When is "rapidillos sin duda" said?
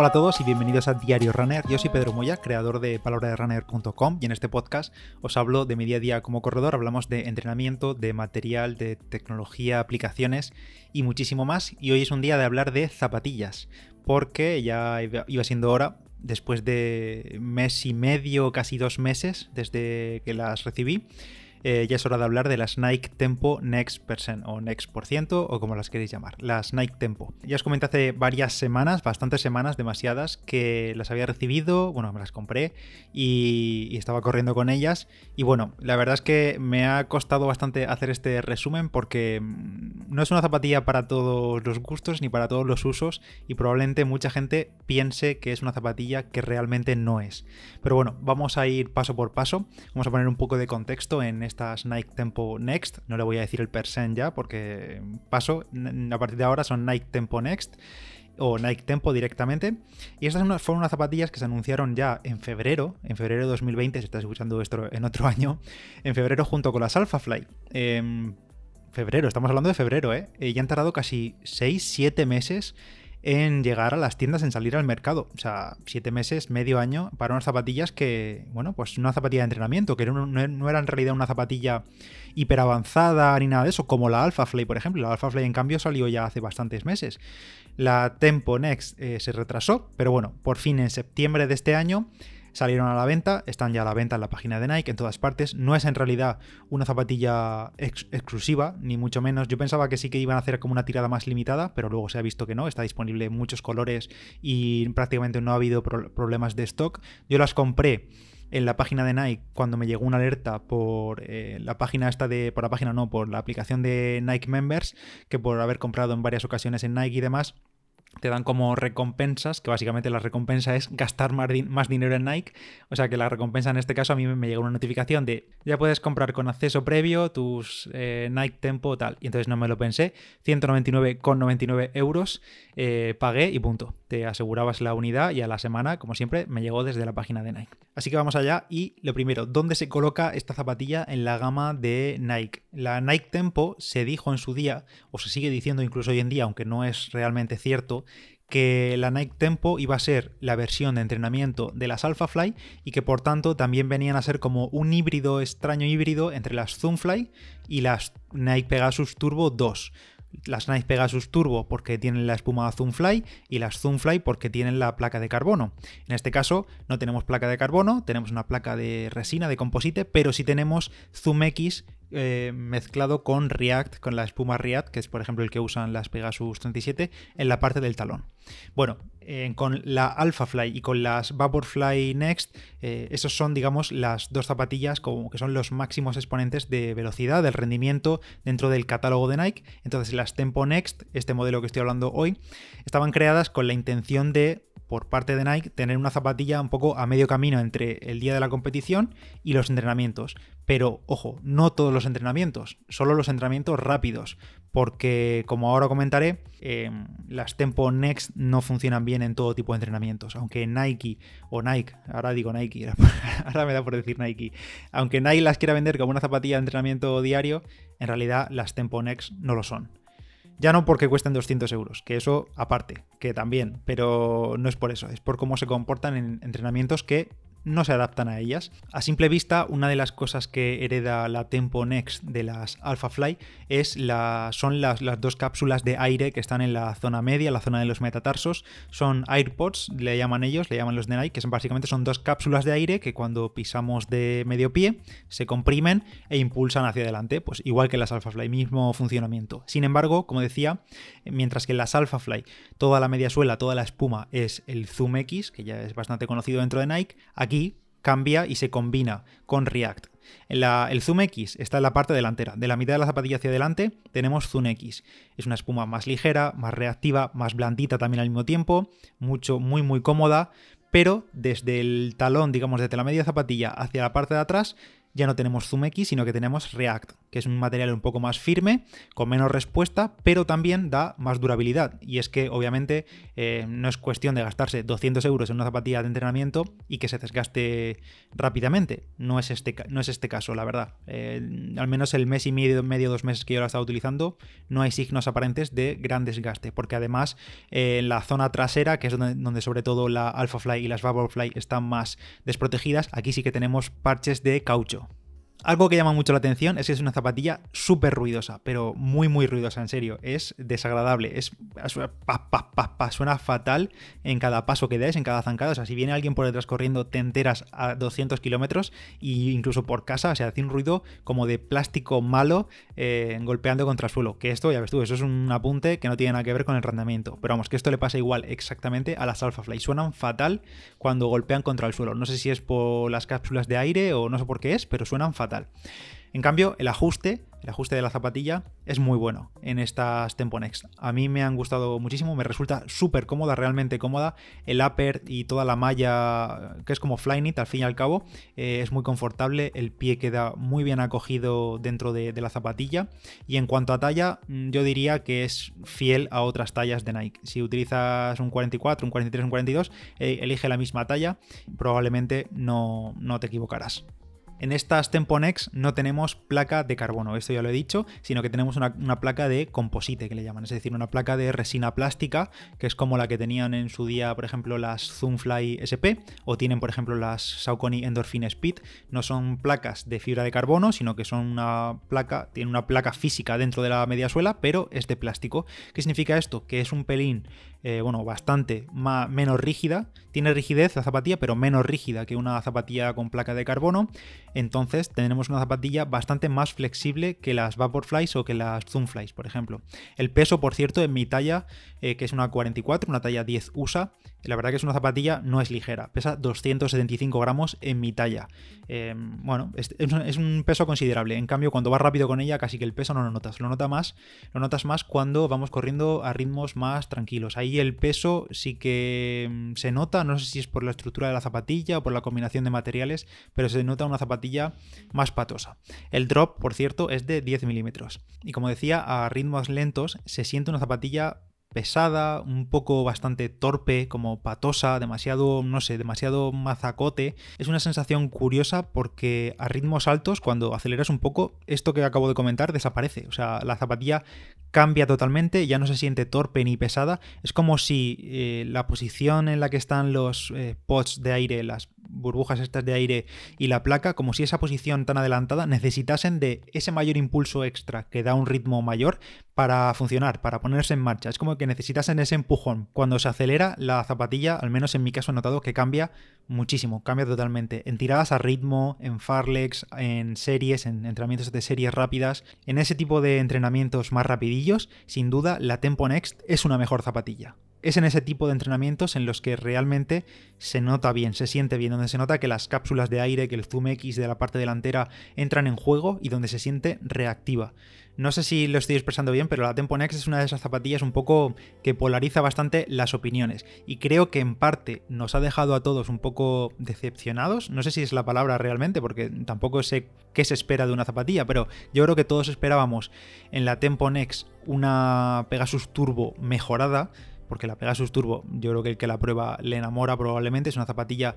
474.24-475.58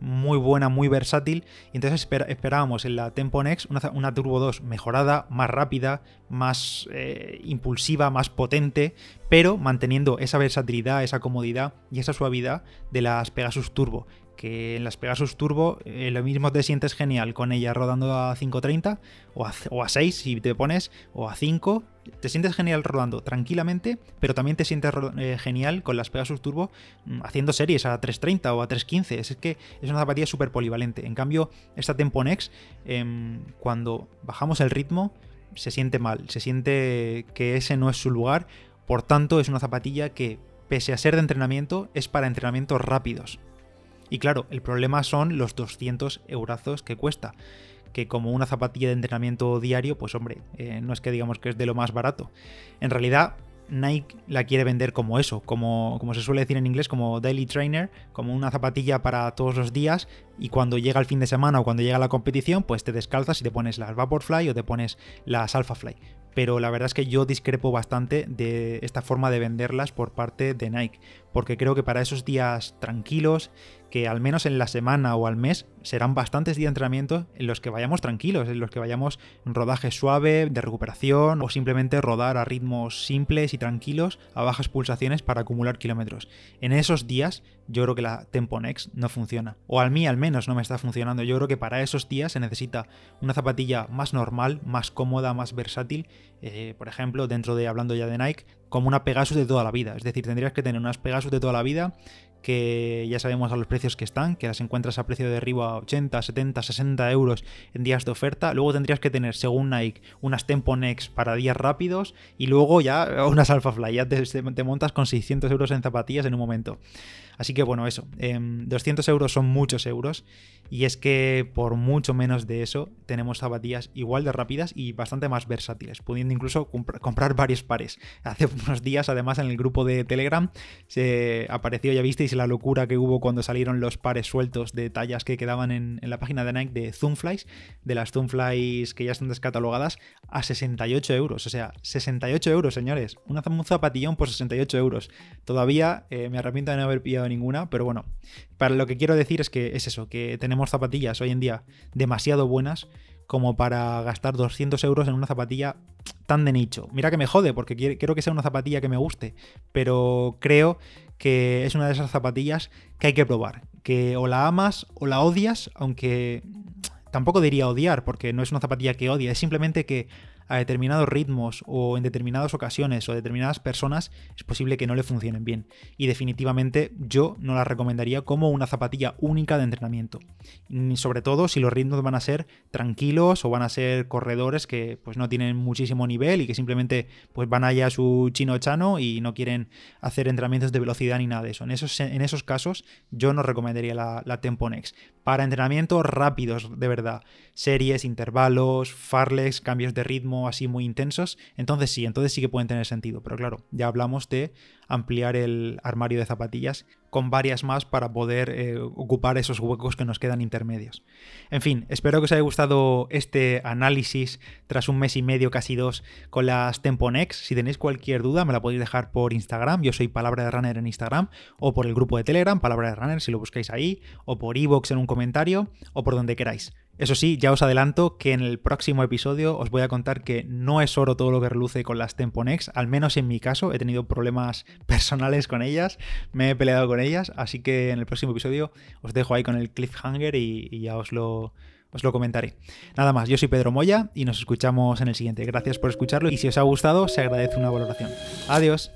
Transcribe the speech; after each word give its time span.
muy 0.00 0.38
buena, 0.38 0.70
muy 0.70 0.88
versátil, 0.88 1.44
y 1.72 1.76
entonces 1.76 2.08
esperábamos 2.28 2.86
en 2.86 2.96
la 2.96 3.10
Tempo 3.10 3.42
Next 3.44 3.70
una, 3.70 4.14
Turbo 4.14 4.40
2 4.40 4.62
mejorada, 4.62 5.26
más 5.28 5.50
rápida, 5.50 6.00
más 6.30 6.88
eh, 6.92 7.42
impulsiva, 7.44 8.08
más 8.08 8.30
potente, 8.30 8.94
pero 9.28 9.58
manteniendo 9.58 10.18
esa 10.18 10.38
versatilidad, 10.38 11.04
esa 11.04 11.20
comodidad 11.20 11.74
y 11.90 12.00
esa 12.00 12.14
suavidad 12.14 12.62
de 12.90 13.02
las 13.02 13.30
Pegasus 13.30 13.72
Turbo 13.72 14.06
que 14.40 14.76
en 14.76 14.84
las 14.84 14.96
Pegasus 14.96 15.36
Turbo 15.36 15.80
eh, 15.84 16.10
lo 16.10 16.22
mismo 16.22 16.50
te 16.50 16.62
sientes 16.62 16.94
genial 16.94 17.34
con 17.34 17.52
ella 17.52 17.74
rodando 17.74 18.14
a 18.14 18.34
5.30 18.34 18.98
o 19.34 19.44
a, 19.44 19.52
o 19.68 19.84
a 19.84 19.88
6 19.90 20.16
si 20.16 20.40
te 20.40 20.54
pones, 20.54 20.90
o 21.12 21.28
a 21.28 21.34
5. 21.34 21.82
Te 22.22 22.30
sientes 22.30 22.56
genial 22.56 22.82
rodando 22.82 23.20
tranquilamente, 23.20 23.98
pero 24.18 24.32
también 24.32 24.56
te 24.56 24.64
sientes 24.64 24.94
eh, 25.18 25.36
genial 25.38 25.82
con 25.82 25.98
las 25.98 26.08
Pegasus 26.08 26.40
Turbo 26.40 26.70
mm, 27.04 27.20
haciendo 27.22 27.52
series 27.52 27.84
a 27.84 28.00
3.30 28.00 28.56
o 28.56 28.62
a 28.62 28.68
3.15. 28.68 29.18
Es 29.18 29.36
que 29.36 29.58
es 29.82 29.90
una 29.90 29.98
zapatilla 29.98 30.26
súper 30.26 30.50
polivalente. 30.50 31.04
En 31.04 31.14
cambio, 31.14 31.50
esta 31.76 31.94
Tempo 31.94 32.24
Next, 32.24 32.50
em, 32.86 33.42
cuando 33.58 34.08
bajamos 34.22 34.62
el 34.62 34.70
ritmo, 34.70 35.12
se 35.54 35.70
siente 35.70 35.98
mal, 35.98 36.24
se 36.30 36.40
siente 36.40 37.26
que 37.34 37.58
ese 37.58 37.76
no 37.76 37.90
es 37.90 37.98
su 37.98 38.10
lugar. 38.10 38.46
Por 38.86 39.02
tanto, 39.02 39.38
es 39.38 39.50
una 39.50 39.60
zapatilla 39.60 40.14
que, 40.14 40.38
pese 40.70 40.94
a 40.94 40.96
ser 40.96 41.16
de 41.16 41.20
entrenamiento, 41.20 41.90
es 41.92 42.08
para 42.08 42.26
entrenamientos 42.26 42.80
rápidos. 42.80 43.38
Y 44.10 44.18
claro, 44.18 44.46
el 44.50 44.60
problema 44.60 45.02
son 45.04 45.38
los 45.38 45.54
200 45.54 46.20
eurazos 46.28 46.82
que 46.82 46.96
cuesta. 46.96 47.32
Que 47.92 48.06
como 48.06 48.32
una 48.32 48.46
zapatilla 48.46 48.88
de 48.88 48.94
entrenamiento 48.94 49.58
diario, 49.60 49.96
pues 49.96 50.14
hombre, 50.14 50.38
eh, 50.58 50.80
no 50.82 50.92
es 50.92 51.00
que 51.00 51.10
digamos 51.10 51.38
que 51.38 51.48
es 51.48 51.56
de 51.56 51.66
lo 51.66 51.74
más 51.74 51.92
barato. 51.92 52.30
En 52.80 52.90
realidad, 52.90 53.36
Nike 53.68 54.16
la 54.26 54.44
quiere 54.44 54.64
vender 54.64 54.92
como 54.92 55.18
eso, 55.18 55.40
como, 55.40 55.96
como 56.00 56.12
se 56.14 56.22
suele 56.22 56.40
decir 56.40 56.56
en 56.56 56.66
inglés, 56.66 56.88
como 56.88 57.20
daily 57.20 57.46
trainer, 57.46 57.90
como 58.12 58.34
una 58.34 58.50
zapatilla 58.50 59.02
para 59.02 59.30
todos 59.32 59.56
los 59.56 59.72
días 59.72 60.08
y 60.38 60.48
cuando 60.48 60.76
llega 60.76 61.00
el 61.00 61.06
fin 61.06 61.20
de 61.20 61.26
semana 61.26 61.60
o 61.60 61.64
cuando 61.64 61.82
llega 61.82 61.98
la 61.98 62.08
competición, 62.08 62.64
pues 62.64 62.84
te 62.84 62.92
descalzas 62.92 63.40
y 63.40 63.44
te 63.44 63.50
pones 63.50 63.78
las 63.78 63.94
Vaporfly 63.94 64.48
o 64.48 64.54
te 64.54 64.64
pones 64.64 64.98
las 65.24 65.54
Alphafly 65.54 65.96
pero 66.34 66.60
la 66.60 66.70
verdad 66.70 66.86
es 66.86 66.94
que 66.94 67.06
yo 67.06 67.26
discrepo 67.26 67.72
bastante 67.72 68.26
de 68.28 68.78
esta 68.82 69.02
forma 69.02 69.30
de 69.30 69.38
venderlas 69.38 69.92
por 69.92 70.12
parte 70.12 70.54
de 70.54 70.70
Nike, 70.70 71.00
porque 71.32 71.56
creo 71.56 71.74
que 71.74 71.82
para 71.82 72.00
esos 72.00 72.24
días 72.24 72.76
tranquilos, 72.80 73.50
que 73.90 74.08
al 74.08 74.20
menos 74.20 74.46
en 74.46 74.58
la 74.58 74.68
semana 74.68 75.16
o 75.16 75.26
al 75.26 75.36
mes 75.36 75.66
serán 75.82 76.14
bastantes 76.14 76.56
días 76.56 76.66
de 76.66 76.70
entrenamiento 76.70 77.26
en 77.34 77.46
los 77.46 77.60
que 77.60 77.70
vayamos 77.70 78.00
tranquilos, 78.00 78.48
en 78.48 78.60
los 78.60 78.70
que 78.70 78.78
vayamos 78.78 79.18
en 79.44 79.54
rodaje 79.54 79.90
suave, 79.90 80.48
de 80.50 80.60
recuperación 80.60 81.42
o 81.42 81.48
simplemente 81.48 82.00
rodar 82.00 82.36
a 82.36 82.44
ritmos 82.44 83.04
simples 83.04 83.52
y 83.52 83.58
tranquilos 83.58 84.18
a 84.34 84.42
bajas 84.42 84.68
pulsaciones 84.68 85.22
para 85.22 85.42
acumular 85.42 85.78
kilómetros. 85.78 86.28
En 86.60 86.72
esos 86.72 87.06
días 87.06 87.42
yo 87.66 87.82
creo 87.82 87.94
que 87.94 88.02
la 88.02 88.24
Tempo 88.30 88.60
Next 88.60 88.92
no 88.94 89.08
funciona, 89.08 89.56
o 89.66 89.80
al 89.80 89.90
mí 89.90 90.06
al 90.06 90.16
menos 90.16 90.48
no 90.48 90.54
me 90.54 90.62
está 90.62 90.78
funcionando. 90.78 91.22
Yo 91.22 91.36
creo 91.36 91.48
que 91.48 91.56
para 91.56 91.82
esos 91.82 92.08
días 92.08 92.32
se 92.32 92.40
necesita 92.40 92.86
una 93.20 93.34
zapatilla 93.34 93.86
más 93.90 94.14
normal, 94.14 94.60
más 94.64 94.90
cómoda, 94.90 95.34
más 95.34 95.54
versátil 95.54 96.06
eh, 96.42 96.74
por 96.78 96.88
ejemplo, 96.88 97.28
dentro 97.28 97.54
de 97.54 97.68
hablando 97.68 97.94
ya 97.94 98.06
de 98.06 98.18
Nike, 98.18 98.44
como 98.70 98.88
una 98.88 99.04
Pegasus 99.04 99.36
de 99.36 99.44
toda 99.44 99.62
la 99.62 99.70
vida. 99.70 99.94
Es 99.96 100.02
decir, 100.02 100.24
tendrías 100.24 100.54
que 100.54 100.62
tener 100.62 100.80
unas 100.80 100.96
Pegasus 100.96 101.30
de 101.30 101.40
toda 101.40 101.52
la 101.52 101.62
vida 101.62 101.92
que 102.42 103.06
ya 103.10 103.18
sabemos 103.18 103.52
a 103.52 103.56
los 103.56 103.66
precios 103.66 103.96
que 103.96 104.04
están, 104.04 104.36
que 104.36 104.46
las 104.46 104.60
encuentras 104.60 104.98
a 104.98 105.06
precio 105.06 105.28
de 105.28 105.36
arriba 105.36 105.76
80, 105.76 106.22
70, 106.22 106.62
60 106.62 107.12
euros 107.12 107.44
en 107.74 107.84
días 107.84 108.04
de 108.04 108.12
oferta. 108.12 108.54
Luego 108.54 108.72
tendrías 108.72 109.00
que 109.00 109.10
tener, 109.10 109.34
según 109.34 109.70
Nike, 109.70 110.00
unas 110.20 110.46
Tempo 110.46 110.76
Next 110.76 111.12
para 111.12 111.34
días 111.34 111.56
rápidos 111.56 112.14
y 112.38 112.46
luego 112.46 112.80
ya 112.80 113.26
unas 113.26 113.50
Alphafly. 113.50 113.94
Ya 113.94 114.08
te, 114.08 114.22
te 114.24 114.64
montas 114.64 114.92
con 114.92 115.06
600 115.06 115.50
euros 115.50 115.70
en 115.70 115.82
zapatillas 115.82 116.26
en 116.26 116.34
un 116.34 116.40
momento. 116.40 116.78
Así 117.40 117.54
que 117.54 117.62
bueno, 117.62 117.86
eso, 117.86 118.06
200 118.18 119.08
em, 119.08 119.12
euros 119.14 119.32
son 119.32 119.46
muchos 119.46 119.86
euros 119.86 120.26
y 120.68 120.84
es 120.84 120.98
que 120.98 121.50
por 121.54 121.74
mucho 121.74 122.12
menos 122.12 122.46
de 122.46 122.62
eso 122.62 122.90
tenemos 123.06 123.38
zapatillas 123.38 123.90
igual 123.94 124.24
de 124.24 124.32
rápidas 124.32 124.72
y 124.76 124.92
bastante 124.92 125.30
más 125.30 125.48
versátiles, 125.48 126.02
pudiendo 126.02 126.34
incluso 126.34 126.70
comprar 127.00 127.34
varios 127.34 127.62
pares. 127.62 127.98
Hace 128.24 128.44
unos 128.44 128.82
días 128.82 129.08
además 129.08 129.38
en 129.38 129.46
el 129.46 129.56
grupo 129.56 129.86
de 129.86 130.04
Telegram 130.04 130.50
se 130.86 131.46
apareció, 131.48 131.94
ya 131.94 132.02
visteis 132.02 132.34
la 132.34 132.46
locura 132.46 132.86
que 132.86 132.98
hubo 132.98 133.20
cuando 133.20 133.42
salieron 133.42 133.80
los 133.80 133.96
pares 133.96 134.26
sueltos 134.26 134.74
de 134.74 134.90
tallas 134.90 135.24
que 135.24 135.38
quedaban 135.38 135.70
en, 135.70 135.98
la 136.02 136.18
página 136.18 136.44
de 136.44 136.52
Nike 136.52 136.72
de 136.78 136.92
Zoomflies, 136.92 137.46
de 137.84 137.94
las 137.94 138.12
Zoomflies 138.12 138.92
que 138.92 139.04
ya 139.04 139.12
están 139.12 139.30
descatalogadas, 139.30 139.98
a 140.28 140.42
68 140.42 141.14
euros. 141.14 141.46
O 141.46 141.50
sea, 141.50 141.72
68 141.80 142.50
euros, 142.50 142.74
señores. 142.74 143.16
Una, 143.24 143.42
un 143.46 143.64
zapatillón 143.64 144.16
por 144.16 144.28
68 144.28 144.76
euros. 144.76 145.10
Todavía 145.46 146.04
eh, 146.10 146.28
me 146.28 146.36
arrepiento 146.36 146.70
de 146.70 146.76
no 146.76 146.84
haber 146.84 147.00
pillado 147.00 147.29
ninguna, 147.30 147.70
pero 147.70 147.86
bueno, 147.86 148.04
para 148.58 148.74
lo 148.74 148.86
que 148.86 148.98
quiero 148.98 149.16
decir 149.16 149.40
es 149.40 149.48
que 149.48 149.74
es 149.74 149.86
eso, 149.86 150.08
que 150.08 150.36
tenemos 150.38 150.68
zapatillas 150.68 151.20
hoy 151.22 151.30
en 151.30 151.40
día 151.40 151.62
demasiado 151.94 152.46
buenas 152.46 152.88
como 153.26 153.56
para 153.56 154.02
gastar 154.02 154.36
200 154.36 154.82
euros 154.84 155.08
en 155.08 155.14
una 155.14 155.26
zapatilla 155.26 155.76
tan 156.26 156.44
de 156.44 156.52
nicho. 156.52 156.88
Mira 156.92 157.10
que 157.10 157.16
me 157.16 157.26
jode, 157.26 157.54
porque 157.54 157.76
quiero 157.76 158.14
que 158.14 158.22
sea 158.22 158.32
una 158.32 158.42
zapatilla 158.42 158.80
que 158.80 158.88
me 158.88 158.96
guste, 158.96 159.34
pero 159.72 160.36
creo 160.40 160.78
que 161.16 161.64
es 161.64 161.74
una 161.74 161.86
de 161.86 161.92
esas 161.92 162.10
zapatillas 162.10 162.70
que 162.98 163.06
hay 163.06 163.12
que 163.12 163.24
probar, 163.24 163.62
que 163.82 164.16
o 164.16 164.26
la 164.26 164.46
amas 164.46 164.86
o 164.94 165.06
la 165.06 165.20
odias, 165.20 165.70
aunque 165.74 166.42
tampoco 167.12 167.40
diría 167.40 167.68
odiar, 167.68 168.04
porque 168.04 168.32
no 168.32 168.42
es 168.42 168.50
una 168.50 168.60
zapatilla 168.60 168.94
que 168.94 169.10
odia, 169.10 169.30
es 169.30 169.38
simplemente 169.38 169.86
que 169.86 170.08
a 170.50 170.56
determinados 170.56 171.08
ritmos 171.08 171.62
o 171.64 171.96
en 171.96 172.02
determinadas 172.02 172.54
ocasiones 172.54 173.08
o 173.08 173.14
determinadas 173.14 173.60
personas 173.60 174.10
es 174.36 174.42
posible 174.42 174.76
que 174.76 174.88
no 174.88 174.96
le 174.96 175.04
funcionen 175.04 175.44
bien. 175.44 175.68
Y 175.96 176.08
definitivamente 176.08 176.90
yo 176.98 177.36
no 177.38 177.54
la 177.54 177.62
recomendaría 177.62 178.22
como 178.22 178.50
una 178.50 178.66
zapatilla 178.66 179.14
única 179.18 179.58
de 179.58 179.64
entrenamiento. 179.64 180.18
sobre 180.94 181.22
todo 181.22 181.46
si 181.46 181.60
los 181.60 181.72
ritmos 181.72 182.02
van 182.02 182.16
a 182.16 182.20
ser 182.20 182.48
tranquilos 182.72 183.44
o 183.44 183.50
van 183.50 183.62
a 183.62 183.68
ser 183.68 184.08
corredores 184.08 184.66
que 184.66 184.98
pues 185.04 185.16
no 185.16 185.28
tienen 185.28 185.56
muchísimo 185.56 186.08
nivel 186.08 186.40
y 186.40 186.48
que 186.48 186.56
simplemente 186.56 187.06
pues 187.32 187.48
van 187.48 187.62
allá 187.62 187.86
a 187.86 187.90
su 187.90 188.30
chino 188.32 188.58
chano 188.58 188.98
y 188.98 189.20
no 189.20 189.34
quieren 189.34 189.68
hacer 190.00 190.26
entrenamientos 190.26 190.72
de 190.72 190.80
velocidad 190.80 191.18
ni 191.18 191.28
nada 191.28 191.42
de 191.42 191.50
eso. 191.50 191.62
En 191.62 191.70
esos, 191.70 192.00
en 192.00 192.22
esos 192.22 192.42
casos 192.42 192.84
yo 193.12 193.32
no 193.32 193.44
recomendaría 193.44 193.94
la, 193.94 194.22
la 194.26 194.40
Tempo 194.40 194.68
Next. 194.68 194.96
Para 195.22 195.44
entrenamientos 195.44 196.04
rápidos, 196.04 196.80
de 196.80 196.88
verdad, 196.88 197.22
series, 197.54 198.04
intervalos, 198.04 198.92
farlex, 198.92 199.60
cambios 199.60 199.94
de 199.94 200.02
ritmo, 200.02 200.39
así 200.48 200.68
muy 200.68 200.84
intensos, 200.84 201.38
entonces 201.56 201.90
sí, 201.90 202.04
entonces 202.04 202.32
sí 202.32 202.40
que 202.40 202.48
pueden 202.48 202.68
tener 202.68 202.86
sentido. 202.86 203.22
Pero 203.22 203.36
claro, 203.36 203.64
ya 203.70 203.86
hablamos 203.86 204.28
de 204.28 204.52
ampliar 204.88 205.36
el 205.36 205.80
armario 205.82 206.18
de 206.18 206.26
zapatillas 206.26 206.86
con 207.10 207.30
varias 207.30 207.64
más 207.64 207.84
para 207.84 208.12
poder 208.12 208.50
eh, 208.50 208.78
ocupar 208.78 209.36
esos 209.36 209.60
huecos 209.60 209.96
que 209.96 210.04
nos 210.04 210.18
quedan 210.18 210.40
intermedios. 210.40 211.02
En 211.50 211.60
fin, 211.60 211.86
espero 211.88 212.20
que 212.20 212.26
os 212.26 212.32
haya 212.32 212.40
gustado 212.40 213.08
este 213.10 213.60
análisis 213.64 214.40
tras 214.68 214.88
un 214.88 214.98
mes 214.98 215.16
y 215.16 215.22
medio, 215.22 215.50
casi 215.50 215.74
dos, 215.76 216.04
con 216.30 216.46
las 216.46 216.82
Temponex. 216.82 217.36
Si 217.36 217.54
tenéis 217.54 217.78
cualquier 217.78 218.22
duda, 218.22 218.44
me 218.44 218.52
la 218.52 218.62
podéis 218.62 218.80
dejar 218.80 219.10
por 219.10 219.32
Instagram. 219.32 219.82
Yo 219.82 219.92
soy 219.92 220.08
Palabra 220.08 220.44
de 220.44 220.50
Runner 220.50 220.78
en 220.78 220.86
Instagram, 220.86 221.28
o 221.58 221.74
por 221.74 221.86
el 221.86 221.94
grupo 221.94 222.16
de 222.16 222.24
Telegram, 222.24 222.60
Palabra 222.60 222.90
de 222.90 222.94
Runner, 222.94 223.20
si 223.20 223.32
lo 223.32 223.38
buscáis 223.38 223.70
ahí, 223.70 224.02
o 224.24 224.38
por 224.38 224.56
iVoox 224.56 224.92
en 224.92 224.98
un 224.98 225.06
comentario, 225.06 225.68
o 225.92 226.04
por 226.04 226.14
donde 226.14 226.36
queráis. 226.36 226.72
Eso 227.00 227.14
sí, 227.14 227.38
ya 227.38 227.50
os 227.50 227.62
adelanto 227.62 228.18
que 228.18 228.34
en 228.34 228.42
el 228.42 228.58
próximo 228.58 229.02
episodio 229.02 229.56
os 229.56 229.70
voy 229.70 229.80
a 229.80 229.88
contar 229.88 230.22
que 230.22 230.44
no 230.46 230.82
es 230.82 230.98
oro 230.98 231.16
todo 231.16 231.30
lo 231.30 231.40
que 231.40 231.48
reluce 231.48 231.82
con 231.82 231.96
las 231.96 232.14
Temponex, 232.14 232.70
al 232.74 232.88
menos 232.88 233.16
en 233.16 233.26
mi 233.26 233.40
caso, 233.40 233.72
he 233.72 233.78
tenido 233.78 234.04
problemas 234.04 234.66
personales 234.86 235.48
con 235.48 235.62
ellas, 235.62 235.98
me 236.32 236.50
he 236.50 236.56
peleado 236.56 236.86
con 236.88 237.00
ellas, 237.00 237.32
así 237.36 237.60
que 237.60 237.90
en 237.90 238.00
el 238.00 238.04
próximo 238.04 238.32
episodio 238.32 238.70
os 239.00 239.14
dejo 239.14 239.32
ahí 239.32 239.42
con 239.42 239.56
el 239.56 239.70
cliffhanger 239.70 240.34
y, 240.34 240.68
y 240.70 240.80
ya 240.82 240.98
os 240.98 241.10
lo, 241.10 241.54
os 241.90 242.04
lo 242.04 242.12
comentaré. 242.12 242.56
Nada 242.98 243.14
más, 243.14 243.30
yo 243.30 243.38
soy 243.38 243.48
Pedro 243.48 243.72
Moya 243.72 244.10
y 244.14 244.26
nos 244.26 244.38
escuchamos 244.38 245.00
en 245.00 245.08
el 245.08 245.14
siguiente. 245.14 245.42
Gracias 245.46 245.78
por 245.78 245.88
escucharlo 245.88 246.28
y 246.28 246.36
si 246.36 246.48
os 246.48 246.58
ha 246.58 246.62
gustado, 246.62 247.08
se 247.08 247.22
agradece 247.22 247.56
una 247.56 247.70
valoración. 247.70 248.10
Adiós. 248.46 248.90